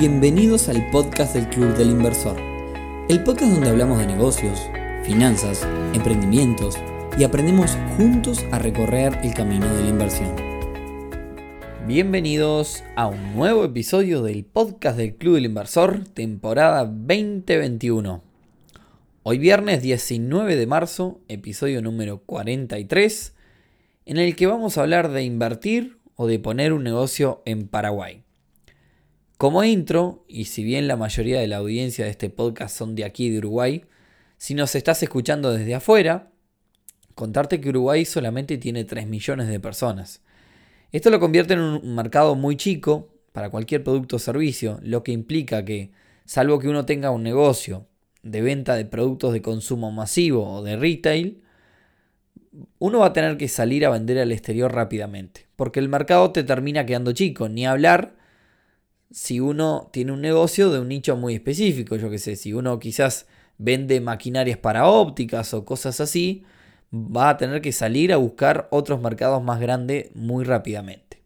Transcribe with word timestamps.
Bienvenidos 0.00 0.70
al 0.70 0.90
podcast 0.90 1.34
del 1.34 1.46
Club 1.50 1.76
del 1.76 1.90
Inversor, 1.90 2.34
el 3.10 3.22
podcast 3.22 3.52
donde 3.52 3.68
hablamos 3.68 3.98
de 3.98 4.06
negocios, 4.06 4.58
finanzas, 5.04 5.68
emprendimientos 5.92 6.78
y 7.18 7.24
aprendemos 7.24 7.76
juntos 7.98 8.42
a 8.50 8.58
recorrer 8.58 9.18
el 9.22 9.34
camino 9.34 9.66
de 9.74 9.82
la 9.82 9.88
inversión. 9.90 10.34
Bienvenidos 11.86 12.82
a 12.96 13.08
un 13.08 13.34
nuevo 13.36 13.62
episodio 13.62 14.22
del 14.22 14.42
podcast 14.46 14.96
del 14.96 15.16
Club 15.16 15.34
del 15.34 15.44
Inversor, 15.44 16.04
temporada 16.14 16.86
2021. 16.86 18.22
Hoy 19.22 19.38
viernes 19.38 19.82
19 19.82 20.56
de 20.56 20.66
marzo, 20.66 21.20
episodio 21.28 21.82
número 21.82 22.22
43, 22.24 23.34
en 24.06 24.16
el 24.16 24.34
que 24.34 24.46
vamos 24.46 24.78
a 24.78 24.80
hablar 24.80 25.10
de 25.10 25.24
invertir 25.24 25.98
o 26.16 26.26
de 26.26 26.38
poner 26.38 26.72
un 26.72 26.84
negocio 26.84 27.42
en 27.44 27.68
Paraguay. 27.68 28.24
Como 29.40 29.64
intro, 29.64 30.26
y 30.28 30.44
si 30.44 30.62
bien 30.62 30.86
la 30.86 30.98
mayoría 30.98 31.40
de 31.40 31.48
la 31.48 31.56
audiencia 31.56 32.04
de 32.04 32.10
este 32.10 32.28
podcast 32.28 32.76
son 32.76 32.94
de 32.94 33.06
aquí 33.06 33.30
de 33.30 33.38
Uruguay, 33.38 33.86
si 34.36 34.52
nos 34.52 34.74
estás 34.74 35.02
escuchando 35.02 35.50
desde 35.50 35.74
afuera, 35.74 36.30
contarte 37.14 37.58
que 37.58 37.70
Uruguay 37.70 38.04
solamente 38.04 38.58
tiene 38.58 38.84
3 38.84 39.06
millones 39.06 39.48
de 39.48 39.58
personas. 39.58 40.20
Esto 40.92 41.08
lo 41.08 41.20
convierte 41.20 41.54
en 41.54 41.60
un 41.60 41.94
mercado 41.94 42.34
muy 42.34 42.56
chico 42.56 43.14
para 43.32 43.48
cualquier 43.48 43.82
producto 43.82 44.16
o 44.16 44.18
servicio, 44.18 44.78
lo 44.82 45.02
que 45.02 45.12
implica 45.12 45.64
que, 45.64 45.90
salvo 46.26 46.58
que 46.58 46.68
uno 46.68 46.84
tenga 46.84 47.10
un 47.10 47.22
negocio 47.22 47.86
de 48.22 48.42
venta 48.42 48.74
de 48.74 48.84
productos 48.84 49.32
de 49.32 49.40
consumo 49.40 49.90
masivo 49.90 50.52
o 50.52 50.62
de 50.62 50.76
retail, 50.76 51.42
uno 52.78 52.98
va 52.98 53.06
a 53.06 53.12
tener 53.14 53.38
que 53.38 53.48
salir 53.48 53.86
a 53.86 53.90
vender 53.90 54.18
al 54.18 54.32
exterior 54.32 54.70
rápidamente, 54.74 55.46
porque 55.56 55.80
el 55.80 55.88
mercado 55.88 56.30
te 56.30 56.44
termina 56.44 56.84
quedando 56.84 57.12
chico, 57.12 57.48
ni 57.48 57.66
hablar 57.66 58.19
si 59.10 59.40
uno 59.40 59.90
tiene 59.92 60.12
un 60.12 60.20
negocio 60.20 60.70
de 60.70 60.80
un 60.80 60.88
nicho 60.88 61.16
muy 61.16 61.34
específico, 61.34 61.96
yo 61.96 62.10
que 62.10 62.18
sé, 62.18 62.36
si 62.36 62.52
uno 62.52 62.78
quizás 62.78 63.26
vende 63.58 64.00
maquinarias 64.00 64.58
para 64.58 64.86
ópticas 64.86 65.52
o 65.54 65.64
cosas 65.64 66.00
así, 66.00 66.44
va 66.92 67.30
a 67.30 67.36
tener 67.36 67.60
que 67.60 67.72
salir 67.72 68.12
a 68.12 68.16
buscar 68.16 68.68
otros 68.70 69.00
mercados 69.00 69.42
más 69.42 69.60
grandes 69.60 70.14
muy 70.14 70.44
rápidamente. 70.44 71.20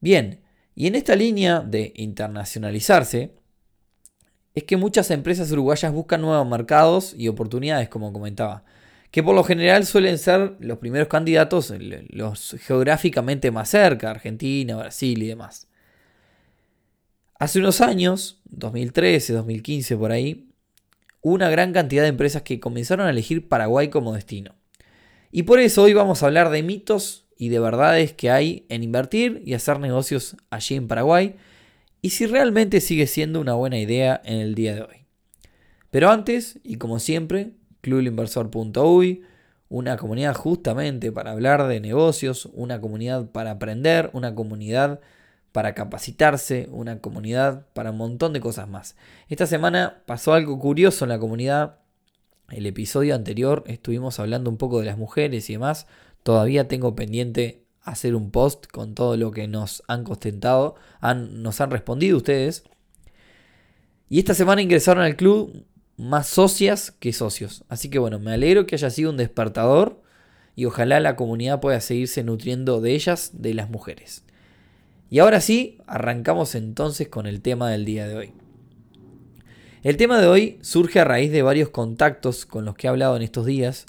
Bien, 0.00 0.40
y 0.74 0.86
en 0.86 0.94
esta 0.94 1.16
línea 1.16 1.60
de 1.60 1.92
internacionalizarse, 1.96 3.32
es 4.54 4.64
que 4.64 4.76
muchas 4.76 5.10
empresas 5.10 5.50
uruguayas 5.52 5.92
buscan 5.92 6.22
nuevos 6.22 6.48
mercados 6.48 7.14
y 7.16 7.28
oportunidades, 7.28 7.88
como 7.88 8.12
comentaba, 8.12 8.64
que 9.10 9.22
por 9.22 9.34
lo 9.34 9.44
general 9.44 9.84
suelen 9.84 10.18
ser 10.18 10.56
los 10.60 10.78
primeros 10.78 11.08
candidatos, 11.08 11.72
los 12.08 12.56
geográficamente 12.60 13.50
más 13.50 13.68
cerca, 13.68 14.10
Argentina, 14.10 14.76
Brasil 14.76 15.22
y 15.22 15.26
demás. 15.26 15.68
Hace 17.38 17.58
unos 17.58 17.82
años, 17.82 18.40
2013, 18.44 19.34
2015 19.34 19.96
por 19.96 20.10
ahí, 20.10 20.48
una 21.20 21.50
gran 21.50 21.72
cantidad 21.72 22.02
de 22.02 22.08
empresas 22.08 22.42
que 22.42 22.60
comenzaron 22.60 23.06
a 23.06 23.10
elegir 23.10 23.46
Paraguay 23.46 23.88
como 23.88 24.14
destino. 24.14 24.54
Y 25.30 25.42
por 25.42 25.60
eso 25.60 25.82
hoy 25.82 25.92
vamos 25.92 26.22
a 26.22 26.26
hablar 26.26 26.48
de 26.48 26.62
mitos 26.62 27.26
y 27.36 27.50
de 27.50 27.58
verdades 27.58 28.14
que 28.14 28.30
hay 28.30 28.64
en 28.70 28.82
invertir 28.82 29.42
y 29.44 29.52
hacer 29.52 29.80
negocios 29.80 30.36
allí 30.48 30.76
en 30.76 30.88
Paraguay 30.88 31.34
y 32.00 32.10
si 32.10 32.24
realmente 32.26 32.80
sigue 32.80 33.06
siendo 33.06 33.40
una 33.40 33.52
buena 33.52 33.78
idea 33.78 34.22
en 34.24 34.40
el 34.40 34.54
día 34.54 34.74
de 34.74 34.82
hoy. 34.82 34.96
Pero 35.90 36.10
antes, 36.10 36.58
y 36.62 36.76
como 36.76 37.00
siempre, 37.00 37.50
clubinversor.uy, 37.82 39.24
una 39.68 39.98
comunidad 39.98 40.34
justamente 40.34 41.12
para 41.12 41.32
hablar 41.32 41.66
de 41.66 41.80
negocios, 41.80 42.48
una 42.54 42.80
comunidad 42.80 43.30
para 43.30 43.50
aprender, 43.50 44.08
una 44.14 44.34
comunidad 44.34 45.00
para 45.56 45.72
capacitarse, 45.72 46.68
una 46.70 47.00
comunidad 47.00 47.66
para 47.72 47.90
un 47.90 47.96
montón 47.96 48.34
de 48.34 48.40
cosas 48.40 48.68
más. 48.68 48.94
Esta 49.30 49.46
semana 49.46 50.02
pasó 50.04 50.34
algo 50.34 50.58
curioso 50.58 51.06
en 51.06 51.08
la 51.08 51.18
comunidad. 51.18 51.78
El 52.50 52.66
episodio 52.66 53.14
anterior 53.14 53.64
estuvimos 53.66 54.20
hablando 54.20 54.50
un 54.50 54.58
poco 54.58 54.80
de 54.80 54.84
las 54.84 54.98
mujeres 54.98 55.48
y 55.48 55.54
demás. 55.54 55.86
Todavía 56.22 56.68
tengo 56.68 56.94
pendiente 56.94 57.64
hacer 57.80 58.14
un 58.14 58.30
post 58.32 58.66
con 58.66 58.94
todo 58.94 59.16
lo 59.16 59.30
que 59.30 59.48
nos 59.48 59.82
han 59.88 60.04
contentado, 60.04 60.74
han, 61.00 61.42
nos 61.42 61.58
han 61.62 61.70
respondido 61.70 62.18
ustedes. 62.18 62.64
Y 64.10 64.18
esta 64.18 64.34
semana 64.34 64.60
ingresaron 64.60 65.04
al 65.04 65.16
club 65.16 65.64
más 65.96 66.26
socias 66.26 66.90
que 66.90 67.14
socios. 67.14 67.64
Así 67.70 67.88
que 67.88 67.98
bueno, 67.98 68.18
me 68.18 68.34
alegro 68.34 68.66
que 68.66 68.74
haya 68.74 68.90
sido 68.90 69.08
un 69.08 69.16
despertador 69.16 70.02
y 70.54 70.66
ojalá 70.66 71.00
la 71.00 71.16
comunidad 71.16 71.60
pueda 71.60 71.80
seguirse 71.80 72.22
nutriendo 72.22 72.82
de 72.82 72.94
ellas, 72.94 73.30
de 73.32 73.54
las 73.54 73.70
mujeres. 73.70 74.25
Y 75.08 75.20
ahora 75.20 75.40
sí, 75.40 75.78
arrancamos 75.86 76.54
entonces 76.54 77.08
con 77.08 77.26
el 77.26 77.40
tema 77.40 77.70
del 77.70 77.84
día 77.84 78.08
de 78.08 78.16
hoy. 78.16 78.32
El 79.82 79.96
tema 79.96 80.20
de 80.20 80.26
hoy 80.26 80.58
surge 80.62 80.98
a 80.98 81.04
raíz 81.04 81.30
de 81.30 81.42
varios 81.42 81.68
contactos 81.68 82.44
con 82.44 82.64
los 82.64 82.74
que 82.74 82.88
he 82.88 82.90
hablado 82.90 83.14
en 83.14 83.22
estos 83.22 83.46
días, 83.46 83.86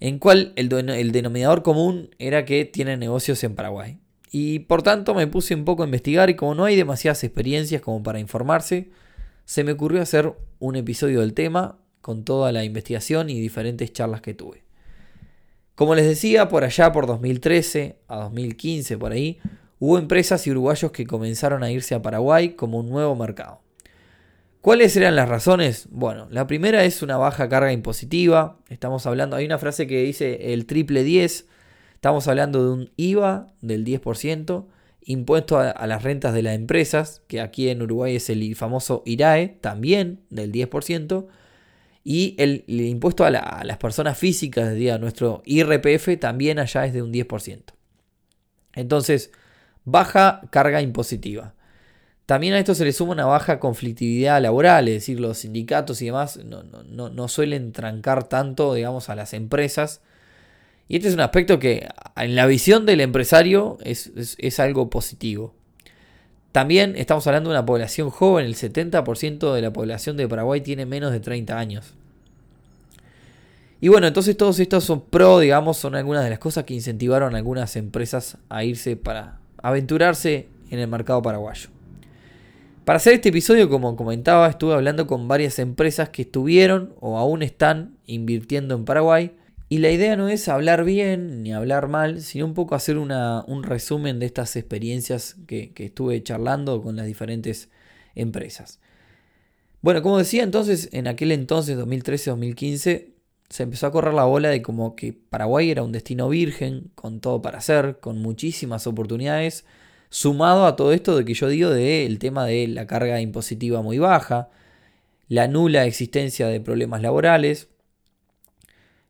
en 0.00 0.18
cual 0.18 0.54
el, 0.56 0.70
denominador 0.70 1.62
común 1.62 2.08
era 2.18 2.46
que 2.46 2.64
tienen 2.64 3.00
negocios 3.00 3.44
en 3.44 3.54
Paraguay. 3.54 3.98
Y 4.30 4.60
por 4.60 4.82
tanto 4.82 5.14
me 5.14 5.26
puse 5.26 5.54
un 5.54 5.66
poco 5.66 5.82
a 5.82 5.86
investigar 5.86 6.30
y 6.30 6.34
como 6.34 6.54
no 6.54 6.64
hay 6.64 6.76
demasiadas 6.76 7.22
experiencias 7.24 7.82
como 7.82 8.02
para 8.02 8.18
informarse, 8.18 8.90
se 9.44 9.64
me 9.64 9.72
ocurrió 9.72 10.00
hacer 10.00 10.32
un 10.58 10.76
episodio 10.76 11.20
del 11.20 11.34
tema 11.34 11.78
con 12.00 12.24
toda 12.24 12.50
la 12.52 12.64
investigación 12.64 13.28
y 13.28 13.38
diferentes 13.38 13.92
charlas 13.92 14.22
que 14.22 14.32
tuve. 14.32 14.64
Como 15.74 15.94
les 15.94 16.06
decía, 16.06 16.48
por 16.48 16.64
allá 16.64 16.90
por 16.90 17.06
2013 17.06 17.98
a 18.08 18.16
2015 18.16 18.96
por 18.96 19.12
ahí, 19.12 19.38
hubo 19.82 19.98
empresas 19.98 20.46
y 20.46 20.52
uruguayos 20.52 20.92
que 20.92 21.08
comenzaron 21.08 21.64
a 21.64 21.72
irse 21.72 21.96
a 21.96 22.02
Paraguay 22.02 22.50
como 22.50 22.78
un 22.78 22.88
nuevo 22.88 23.16
mercado. 23.16 23.62
¿Cuáles 24.60 24.96
eran 24.96 25.16
las 25.16 25.28
razones? 25.28 25.88
Bueno, 25.90 26.28
la 26.30 26.46
primera 26.46 26.84
es 26.84 27.02
una 27.02 27.16
baja 27.16 27.48
carga 27.48 27.72
impositiva. 27.72 28.58
Estamos 28.68 29.06
hablando, 29.06 29.34
hay 29.34 29.44
una 29.44 29.58
frase 29.58 29.88
que 29.88 30.04
dice 30.04 30.52
el 30.52 30.66
triple 30.66 31.02
10. 31.02 31.48
Estamos 31.94 32.28
hablando 32.28 32.64
de 32.64 32.70
un 32.70 32.90
IVA 32.96 33.48
del 33.60 33.84
10%, 33.84 34.66
impuesto 35.00 35.58
a, 35.58 35.84
las 35.88 36.04
rentas 36.04 36.32
de 36.32 36.42
las 36.42 36.54
empresas, 36.54 37.24
que 37.26 37.40
aquí 37.40 37.68
en 37.68 37.82
Uruguay 37.82 38.14
es 38.14 38.30
el 38.30 38.54
famoso 38.54 39.02
IRAE, 39.04 39.58
también 39.60 40.20
del 40.30 40.52
10%, 40.52 41.26
y 42.04 42.36
el, 42.38 42.62
impuesto 42.68 43.24
a, 43.24 43.32
las 43.32 43.78
personas 43.78 44.16
físicas, 44.16 44.76
día 44.76 44.98
nuestro 44.98 45.42
IRPF, 45.44 46.20
también 46.20 46.60
allá 46.60 46.86
es 46.86 46.92
de 46.92 47.02
un 47.02 47.12
10%. 47.12 47.62
Entonces, 48.74 49.32
baja 49.84 50.42
carga 50.50 50.82
impositiva. 50.82 51.54
También 52.26 52.54
a 52.54 52.58
esto 52.58 52.74
se 52.74 52.84
le 52.84 52.92
suma 52.92 53.12
una 53.12 53.26
baja 53.26 53.58
conflictividad 53.58 54.40
laboral, 54.40 54.88
es 54.88 54.94
decir, 54.94 55.20
los 55.20 55.38
sindicatos 55.38 56.00
y 56.02 56.06
demás 56.06 56.38
no, 56.44 57.28
suelen 57.28 57.72
trancar 57.72 58.28
tanto, 58.28 58.74
digamos, 58.74 59.08
a 59.08 59.16
las 59.16 59.34
empresas. 59.34 60.00
Y 60.88 60.96
este 60.96 61.08
es 61.08 61.14
un 61.14 61.20
aspecto 61.20 61.58
que 61.58 61.88
en 62.16 62.36
la 62.36 62.46
visión 62.46 62.86
del 62.86 63.00
empresario 63.00 63.78
es, 63.82 64.12
es 64.38 64.60
algo 64.60 64.88
positivo. 64.88 65.54
También 66.52 66.94
estamos 66.96 67.26
hablando 67.26 67.50
de 67.50 67.56
una 67.56 67.66
población 67.66 68.10
joven, 68.10 68.46
el 68.46 68.54
70% 68.54 69.52
de 69.52 69.62
la 69.62 69.72
población 69.72 70.16
de 70.16 70.28
Paraguay 70.28 70.60
tiene 70.60 70.86
menos 70.86 71.10
de 71.10 71.20
30 71.20 71.58
años. 71.58 71.94
Y 73.80 73.88
bueno, 73.88 74.06
entonces 74.06 74.36
todos 74.36 74.60
estos 74.60 74.84
son 74.84 75.00
pro, 75.00 75.40
digamos, 75.40 75.76
son 75.76 75.96
algunas 75.96 76.22
de 76.22 76.30
las 76.30 76.38
cosas 76.38 76.64
que 76.64 76.72
incentivaron 76.72 77.34
a 77.34 77.38
algunas 77.38 77.74
empresas 77.74 78.38
a 78.48 78.62
irse 78.62 78.96
para, 78.96 79.41
aventurarse 79.62 80.48
en 80.70 80.78
el 80.78 80.88
mercado 80.88 81.22
paraguayo. 81.22 81.70
Para 82.84 82.96
hacer 82.96 83.14
este 83.14 83.28
episodio, 83.28 83.68
como 83.68 83.94
comentaba, 83.94 84.48
estuve 84.48 84.74
hablando 84.74 85.06
con 85.06 85.28
varias 85.28 85.60
empresas 85.60 86.08
que 86.08 86.22
estuvieron 86.22 86.94
o 86.98 87.16
aún 87.16 87.42
están 87.42 87.96
invirtiendo 88.06 88.74
en 88.74 88.84
Paraguay. 88.84 89.32
Y 89.68 89.78
la 89.78 89.90
idea 89.90 90.16
no 90.16 90.28
es 90.28 90.48
hablar 90.48 90.84
bien 90.84 91.44
ni 91.44 91.52
hablar 91.52 91.86
mal, 91.86 92.20
sino 92.20 92.44
un 92.44 92.54
poco 92.54 92.74
hacer 92.74 92.98
un 92.98 93.62
resumen 93.62 94.18
de 94.18 94.26
estas 94.26 94.56
experiencias 94.56 95.36
que, 95.46 95.72
que 95.72 95.86
estuve 95.86 96.20
charlando 96.22 96.82
con 96.82 96.96
las 96.96 97.06
diferentes 97.06 97.70
empresas. 98.16 98.80
Bueno, 99.80 100.02
como 100.02 100.18
decía 100.18 100.42
entonces, 100.42 100.88
en 100.92 101.06
aquel 101.06 101.32
entonces, 101.32 101.78
2013-2015, 101.78 103.11
se 103.52 103.64
empezó 103.64 103.86
a 103.86 103.92
correr 103.92 104.14
la 104.14 104.24
bola 104.24 104.48
de 104.48 104.62
como 104.62 104.96
que 104.96 105.12
Paraguay 105.12 105.70
era 105.70 105.82
un 105.82 105.92
destino 105.92 106.30
virgen, 106.30 106.90
con 106.94 107.20
todo 107.20 107.42
para 107.42 107.58
hacer, 107.58 107.98
con 108.00 108.16
muchísimas 108.22 108.86
oportunidades, 108.86 109.66
sumado 110.08 110.64
a 110.64 110.74
todo 110.74 110.94
esto 110.94 111.18
de 111.18 111.26
que 111.26 111.34
yo 111.34 111.48
digo 111.48 111.68
del 111.68 112.18
tema 112.18 112.46
de 112.46 112.66
la 112.66 112.86
carga 112.86 113.20
impositiva 113.20 113.82
muy 113.82 113.98
baja, 113.98 114.48
la 115.28 115.48
nula 115.48 115.84
existencia 115.84 116.46
de 116.48 116.62
problemas 116.62 117.02
laborales, 117.02 117.68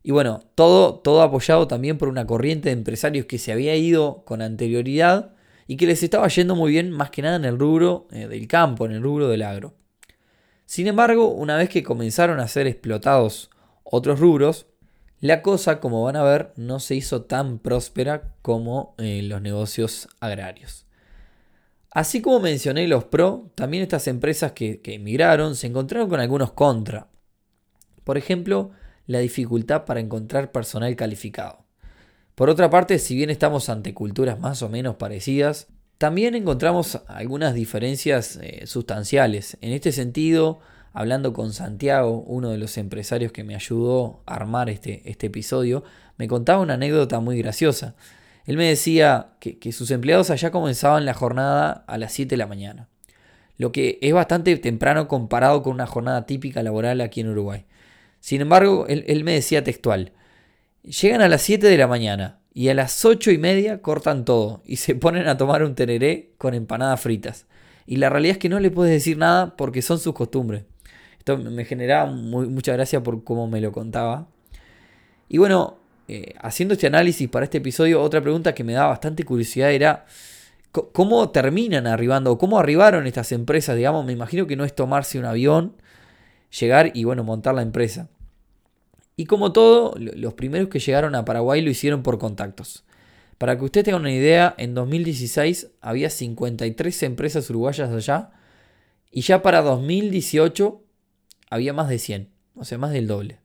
y 0.02 0.10
bueno, 0.10 0.42
todo, 0.56 0.96
todo 0.96 1.22
apoyado 1.22 1.68
también 1.68 1.96
por 1.96 2.08
una 2.08 2.26
corriente 2.26 2.68
de 2.68 2.72
empresarios 2.72 3.26
que 3.26 3.38
se 3.38 3.52
había 3.52 3.76
ido 3.76 4.24
con 4.24 4.42
anterioridad 4.42 5.36
y 5.68 5.76
que 5.76 5.86
les 5.86 6.02
estaba 6.02 6.26
yendo 6.26 6.56
muy 6.56 6.72
bien 6.72 6.90
más 6.90 7.10
que 7.10 7.22
nada 7.22 7.36
en 7.36 7.44
el 7.44 7.60
rubro 7.60 8.08
eh, 8.10 8.26
del 8.26 8.48
campo, 8.48 8.86
en 8.86 8.92
el 8.92 9.02
rubro 9.04 9.28
del 9.28 9.42
agro. 9.42 9.74
Sin 10.66 10.88
embargo, 10.88 11.28
una 11.28 11.56
vez 11.56 11.68
que 11.68 11.84
comenzaron 11.84 12.40
a 12.40 12.48
ser 12.48 12.66
explotados 12.66 13.51
otros 13.84 14.20
rubros, 14.20 14.66
la 15.22 15.40
cosa, 15.40 15.78
como 15.78 16.02
van 16.02 16.16
a 16.16 16.24
ver, 16.24 16.52
no 16.56 16.80
se 16.80 16.96
hizo 16.96 17.22
tan 17.22 17.60
próspera 17.60 18.34
como 18.42 18.96
en 18.98 19.28
los 19.28 19.40
negocios 19.40 20.08
agrarios. 20.18 20.86
Así 21.92 22.22
como 22.22 22.40
mencioné 22.40 22.88
los 22.88 23.04
pro, 23.04 23.52
también 23.54 23.84
estas 23.84 24.08
empresas 24.08 24.50
que, 24.52 24.80
emigraron 24.82 25.54
se 25.54 25.68
encontraron 25.68 26.08
con 26.08 26.18
algunos 26.18 26.52
contra. 26.52 27.08
Por 28.02 28.18
ejemplo, 28.18 28.70
la 29.06 29.20
dificultad 29.20 29.84
para 29.84 30.00
encontrar 30.00 30.50
personal 30.50 30.96
calificado. 30.96 31.66
Por 32.34 32.50
otra 32.50 32.70
parte, 32.70 32.98
si 32.98 33.14
bien 33.14 33.30
estamos 33.30 33.68
ante 33.68 33.94
culturas 33.94 34.40
más 34.40 34.62
o 34.62 34.68
menos 34.68 34.96
parecidas, 34.96 35.68
también 35.98 36.34
encontramos 36.34 36.98
algunas 37.06 37.54
diferencias 37.54 38.40
eh, 38.42 38.66
sustanciales. 38.66 39.56
En 39.60 39.72
este 39.72 39.92
sentido, 39.92 40.58
hablando 40.92 41.32
con 41.32 41.52
Santiago, 41.52 42.22
uno 42.26 42.50
de 42.50 42.58
los 42.58 42.76
empresarios 42.78 43.32
que 43.32 43.44
me 43.44 43.54
ayudó 43.54 44.22
a 44.26 44.34
armar 44.34 44.70
este, 44.70 45.02
este 45.10 45.28
episodio, 45.28 45.84
me 46.18 46.28
contaba 46.28 46.60
una 46.60 46.74
anécdota 46.74 47.20
muy 47.20 47.38
graciosa. 47.38 47.94
Él 48.44 48.56
me 48.56 48.68
decía 48.68 49.34
que, 49.38 49.72
sus 49.72 49.90
empleados 49.90 50.30
allá 50.30 50.50
comenzaban 50.50 51.04
la 51.04 51.14
jornada 51.14 51.84
a 51.86 51.98
las 51.98 52.12
7 52.12 52.30
de 52.30 52.36
la 52.36 52.46
mañana, 52.46 52.88
lo 53.56 53.70
que 53.70 53.98
es 54.02 54.12
bastante 54.12 54.56
temprano 54.56 55.06
comparado 55.06 55.62
con 55.62 55.74
una 55.74 55.86
jornada 55.86 56.26
típica 56.26 56.62
laboral 56.62 57.00
aquí 57.00 57.20
en 57.20 57.28
Uruguay. 57.28 57.64
Sin 58.20 58.40
embargo, 58.40 58.86
él, 58.88 59.24
me 59.24 59.32
decía 59.32 59.64
textual, 59.64 60.12
llegan 60.82 61.22
a 61.22 61.28
las 61.28 61.42
7 61.42 61.66
de 61.66 61.78
la 61.78 61.86
mañana 61.86 62.40
y 62.52 62.68
a 62.68 62.74
las 62.74 63.04
8 63.04 63.30
y 63.30 63.38
media 63.38 63.80
cortan 63.80 64.24
todo 64.24 64.62
y 64.64 64.76
se 64.76 64.94
ponen 64.94 65.28
a 65.28 65.36
tomar 65.36 65.62
un 65.62 65.74
tereré 65.74 66.32
con 66.38 66.54
empanadas 66.54 67.00
fritas. 67.00 67.46
Y 67.86 67.96
la 67.96 68.10
realidad 68.10 68.32
es 68.32 68.38
que 68.38 68.48
no 68.48 68.60
le 68.60 68.70
puedes 68.70 68.92
decir 68.92 69.18
nada 69.18 69.56
porque 69.56 69.82
son 69.82 69.98
sus 69.98 70.14
costumbres. 70.14 70.64
Esto 71.22 71.38
me 71.38 71.64
generaba 71.64 72.10
mucha 72.10 72.72
gracia 72.72 73.00
por 73.00 73.22
cómo 73.22 73.46
me 73.46 73.60
lo 73.60 73.70
contaba. 73.70 74.26
Y 75.28 75.38
bueno, 75.38 75.78
eh, 76.08 76.34
haciendo 76.40 76.74
este 76.74 76.88
análisis 76.88 77.28
para 77.28 77.44
este 77.44 77.58
episodio, 77.58 78.02
otra 78.02 78.20
pregunta 78.20 78.56
que 78.56 78.64
me 78.64 78.72
daba 78.72 78.88
bastante 78.88 79.22
curiosidad 79.22 79.70
era 79.70 80.04
cómo 80.72 81.30
terminan 81.30 81.86
arribando, 81.86 82.36
cómo 82.38 82.58
arribaron 82.58 83.06
estas 83.06 83.30
empresas, 83.30 83.76
digamos, 83.76 84.04
me 84.04 84.12
imagino 84.12 84.48
que 84.48 84.56
no 84.56 84.64
es 84.64 84.74
tomarse 84.74 85.16
un 85.16 85.24
avión, 85.24 85.76
llegar 86.58 86.90
y 86.92 87.04
bueno, 87.04 87.22
montar 87.22 87.54
la 87.54 87.62
empresa. 87.62 88.08
Y 89.14 89.26
como 89.26 89.52
todo, 89.52 89.94
los 89.96 90.34
primeros 90.34 90.70
que 90.70 90.80
llegaron 90.80 91.14
a 91.14 91.24
Paraguay 91.24 91.62
lo 91.62 91.70
hicieron 91.70 92.02
por 92.02 92.18
contactos. 92.18 92.82
Para 93.38 93.56
que 93.56 93.64
usted 93.64 93.84
tenga 93.84 93.98
una 93.98 94.10
idea, 94.10 94.56
en 94.58 94.74
2016 94.74 95.70
había 95.80 96.10
53 96.10 97.00
empresas 97.04 97.48
uruguayas 97.48 97.90
allá 97.90 98.30
y 99.12 99.20
ya 99.20 99.40
para 99.40 99.62
2018 99.62 100.82
había 101.52 101.74
más 101.74 101.88
de 101.90 101.98
100, 101.98 102.30
o 102.56 102.64
sea, 102.64 102.78
más 102.78 102.92
del 102.92 103.06
doble. 103.06 103.38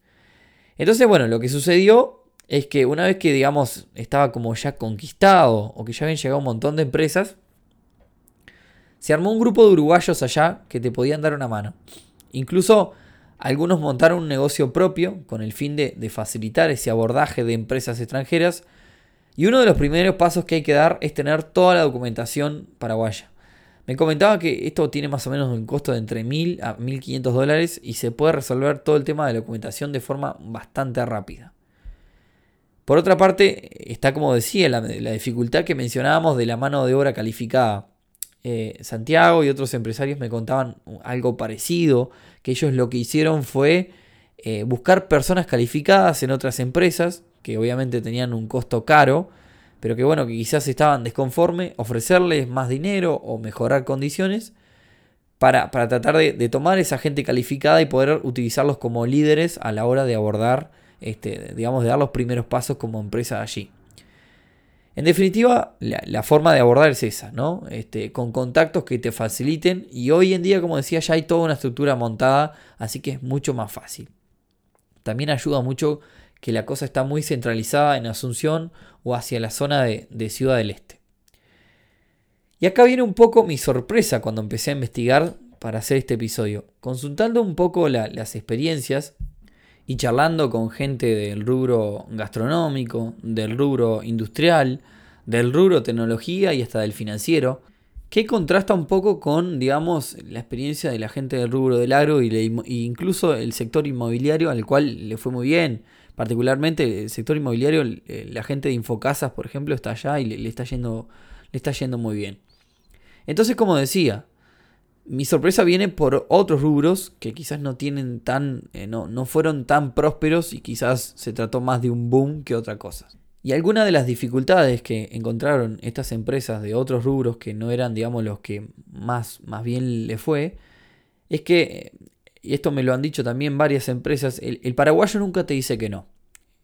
Entonces, 0.78 1.06
bueno, 1.08 1.28
lo 1.28 1.42
que 1.42 1.50
sucedió 1.50 2.24
es 2.48 2.68
que 2.68 2.86
una 2.86 3.04
vez 3.04 3.18
que, 3.18 3.34
digamos, 3.34 3.88
estaba 3.96 4.32
como 4.32 4.56
ya 4.56 4.76
conquistado 4.76 5.74
o 5.76 5.84
que 5.84 5.92
ya 5.92 6.06
habían 6.06 6.18
llegado 6.18 6.38
un 6.38 6.46
montón 6.46 6.78
de 6.78 6.84
empresas, 6.84 7.36
se 9.00 9.14
armó 9.14 9.34
un 9.34 9.40
grupo 9.40 9.66
de 9.66 9.74
uruguayos 9.74 10.24
allá 10.24 10.62
que 10.70 10.80
te 10.80 10.90
podían 10.90 11.22
dar 11.22 11.34
una 11.34 11.50
mano. 11.50 11.74
Incluso 12.32 12.94
algunos 13.40 13.82
montaron 13.82 14.20
un 14.20 14.30
negocio 14.30 14.72
propio 14.72 15.26
con 15.28 15.42
el 15.42 15.52
fin 15.52 15.76
de, 15.76 15.94
de, 15.98 16.10
facilitar 16.10 16.72
ese 16.72 16.90
abordaje 16.90 17.44
de 17.44 17.54
empresas 17.54 18.00
extranjeras. 18.00 18.64
Y 19.36 19.48
uno 19.48 19.60
de 19.60 19.66
los 19.66 19.78
primeros 19.78 20.16
pasos 20.16 20.46
que 20.46 20.56
hay 20.56 20.64
que 20.64 20.74
dar 20.74 20.98
es 21.02 21.14
tener 21.14 21.44
toda 21.44 21.76
la 21.76 21.82
documentación 21.82 22.70
paraguaya. 22.80 23.30
Me 23.88 23.96
comentaba 23.96 24.38
que 24.38 24.68
esto 24.68 24.90
tiene 24.90 25.08
más 25.08 25.26
o 25.28 25.30
menos 25.30 25.48
un 25.48 25.66
costo 25.66 25.94
de 25.94 26.00
entre 26.00 26.26
1.000 26.26 26.62
a 26.62 26.78
1.500 26.78 27.22
dólares 27.22 27.80
y 27.82 27.94
se 27.94 28.12
puede 28.12 28.34
resolver 28.34 28.80
todo 28.80 28.98
el 28.98 29.06
tema 29.06 29.26
de 29.26 29.34
la 29.34 29.40
documentación 29.40 29.94
de 29.94 30.02
forma 30.02 30.36
bastante 30.42 31.04
rápida. 31.06 31.54
Por 32.84 32.98
otra 32.98 33.16
parte, 33.16 33.92
está 33.92 34.14
como 34.14 34.34
decía 34.34 34.68
la, 34.68 34.82
dificultad 34.82 35.64
que 35.64 35.74
mencionábamos 35.74 36.38
de 36.38 36.46
la 36.46 36.58
mano 36.58 36.86
de 36.86 36.96
obra 36.96 37.14
calificada. 37.14 37.88
Eh, 38.44 38.78
Santiago 38.82 39.46
y 39.46 39.50
otros 39.50 39.74
empresarios 39.74 40.20
me 40.20 40.30
contaban 40.30 40.78
algo 41.04 41.38
parecido, 41.38 42.12
que 42.42 42.52
ellos 42.52 42.74
lo 42.74 42.90
que 42.90 42.98
hicieron 42.98 43.44
fue 43.44 43.92
eh, 44.38 44.64
buscar 44.64 45.08
personas 45.08 45.46
calificadas 45.48 46.24
en 46.24 46.32
otras 46.32 46.60
empresas, 46.60 47.24
que 47.42 47.58
obviamente 47.58 48.02
tenían 48.02 48.34
un 48.34 48.48
costo 48.48 48.84
caro, 48.84 49.30
pero 49.80 49.96
que 49.96 50.04
bueno, 50.04 50.26
que 50.26 50.34
quizás 50.34 50.68
estaban 50.68 51.04
desconformes, 51.04 51.74
ofrecerles 51.78 52.48
más 52.48 52.70
dinero 52.70 53.16
o 53.16 53.38
mejorar 53.38 53.84
condiciones 53.84 54.54
para, 55.40 55.70
tratar 55.70 56.18
de, 56.18 56.50
tomar 56.50 56.80
esa 56.80 56.98
gente 56.98 57.24
calificada 57.24 57.82
y 57.82 57.86
poder 57.86 58.22
utilizarlos 58.24 58.78
como 58.78 59.06
líderes 59.06 59.60
a 59.62 59.72
la 59.72 59.86
hora 59.86 60.06
de 60.06 60.16
abordar 60.16 60.72
este, 61.00 61.54
digamos, 61.56 61.84
de 61.84 61.90
dar 61.90 62.00
los 62.00 62.10
primeros 62.10 62.46
pasos 62.46 62.78
como 62.78 63.00
empresa 63.00 63.42
allí. 63.42 63.70
En 64.96 65.06
definitiva, 65.06 65.76
la, 65.80 66.24
forma 66.24 66.56
de 66.56 66.60
abordar 66.60 66.90
es 66.90 67.04
esa, 67.04 67.32
¿no? 67.32 67.64
Este, 67.70 68.12
con 68.12 68.32
contactos 68.32 68.84
que 68.84 68.98
te 68.98 69.12
faciliten 69.12 69.88
y 69.92 70.10
hoy 70.10 70.34
en 70.34 70.42
día, 70.42 70.60
como 70.60 70.76
decía, 70.76 71.00
ya 71.00 71.14
hay 71.14 71.22
toda 71.22 71.44
una 71.44 71.54
estructura 71.54 71.96
montada, 71.96 72.54
así 72.80 73.00
que 73.00 73.12
es 73.12 73.22
mucho 73.22 73.54
más 73.54 73.72
fácil. 73.72 74.10
También 75.04 75.30
ayuda 75.30 75.62
mucho 75.62 76.00
que 76.42 76.52
la 76.52 76.66
cosa 76.66 76.86
está 76.86 77.04
muy 77.04 77.24
centralizada 77.24 77.98
en 77.98 78.06
Asunción 78.08 78.72
o 79.04 79.16
hacia 79.16 79.40
la 79.40 79.50
zona 79.50 79.84
de, 79.84 80.30
Ciudad 80.30 80.58
del 80.58 80.72
Este. 80.72 81.00
Y 82.60 82.66
acá 82.66 82.84
viene 82.84 83.04
un 83.04 83.14
poco 83.14 83.44
mi 83.44 83.58
sorpresa 83.58 84.22
cuando 84.22 84.42
empecé 84.42 84.72
a 84.72 84.74
investigar 84.74 85.36
para 85.60 85.80
hacer 85.80 85.98
este 85.98 86.16
episodio. 86.16 86.66
Consultando 86.80 87.42
un 87.42 87.56
poco 87.56 87.88
las 87.90 88.36
experiencias, 88.36 89.16
y 89.90 89.96
charlando 89.96 90.50
con 90.50 90.70
gente 90.70 91.16
del 91.16 91.46
rubro 91.46 92.06
gastronómico, 92.12 93.14
del 93.24 93.58
rubro 93.58 94.04
industrial, 94.04 94.82
del 95.26 95.54
rubro 95.54 95.82
tecnología 95.82 96.54
y 96.54 96.62
hasta 96.62 96.82
del 96.82 96.92
financiero, 96.92 97.62
que 98.10 98.26
contrasta 98.26 98.74
un 98.74 98.86
poco 98.86 99.22
con, 99.22 99.60
digamos, 99.60 100.18
la 100.30 100.40
experiencia 100.40 100.92
de 100.92 101.00
la 101.00 101.08
gente 101.08 101.38
del 101.38 101.50
rubro 101.50 101.78
del 101.78 101.94
agro 101.94 102.22
y 102.22 102.62
incluso 102.66 103.34
el 103.34 103.54
sector 103.54 103.88
inmobiliario 103.88 104.50
al 104.50 104.66
cual 104.66 105.08
le 105.08 105.18
fue 105.18 105.32
muy 105.32 105.48
bien. 105.48 105.84
Particularmente 106.18 107.04
el 107.04 107.12
sector 107.12 107.38
inmobiliario, 107.38 107.84
la 107.84 108.42
gente 108.42 108.70
de 108.70 108.74
Infocasas, 108.74 109.34
por 109.34 109.46
ejemplo, 109.46 109.76
está 109.76 109.92
allá 109.92 110.20
y 110.20 110.26
le, 110.26 110.50
está, 110.50 110.64
yendo, 110.64 111.08
le 111.52 111.58
está 111.58 111.72
yendo 111.74 112.00
muy 112.00 112.16
bien. 112.16 112.40
Entonces, 113.28 113.56
como 113.56 113.76
decía, 113.76 114.26
mi 115.06 115.26
sorpresa 115.26 115.64
viene 115.64 115.90
por 115.90 116.26
otros 116.28 116.62
rubros 116.62 117.14
que 117.20 117.36
quizás 117.36 117.60
no 117.60 117.76
tienen 117.76 118.20
tan. 118.20 118.64
Eh, 118.74 118.88
no, 118.88 119.08
no 119.08 119.26
fueron 119.26 119.66
tan 119.66 119.94
prósperos 119.94 120.54
y 120.54 120.62
quizás 120.62 121.14
se 121.16 121.34
trató 121.34 121.62
más 121.62 121.84
de 121.84 121.92
un 121.92 122.10
boom 122.10 122.44
que 122.44 122.56
otra 122.56 122.80
cosa. 122.80 123.08
Y 123.44 123.52
algunas 123.52 123.86
de 123.86 123.92
las 123.92 124.08
dificultades 124.08 124.82
que 124.82 125.10
encontraron 125.12 125.78
estas 125.84 126.12
empresas 126.12 126.64
de 126.64 126.74
otros 126.74 127.04
rubros 127.04 127.38
que 127.38 127.54
no 127.54 127.70
eran, 127.70 127.94
digamos, 127.94 128.24
los 128.24 128.40
que 128.40 128.70
más, 128.92 129.40
más 129.46 129.64
bien 129.64 130.08
le 130.08 130.18
fue, 130.18 130.58
es 131.30 131.42
que, 131.42 131.92
y 132.42 132.54
esto 132.54 132.72
me 132.72 132.84
lo 132.84 132.94
han 132.94 133.02
dicho 133.02 133.24
también 133.24 133.58
varias 133.58 133.90
empresas, 133.90 134.40
el, 134.44 134.76
paraguayo 134.76 135.20
nunca 135.20 135.46
te 135.46 135.54
dice 135.54 135.78
que 135.78 135.90
no. 135.90 136.08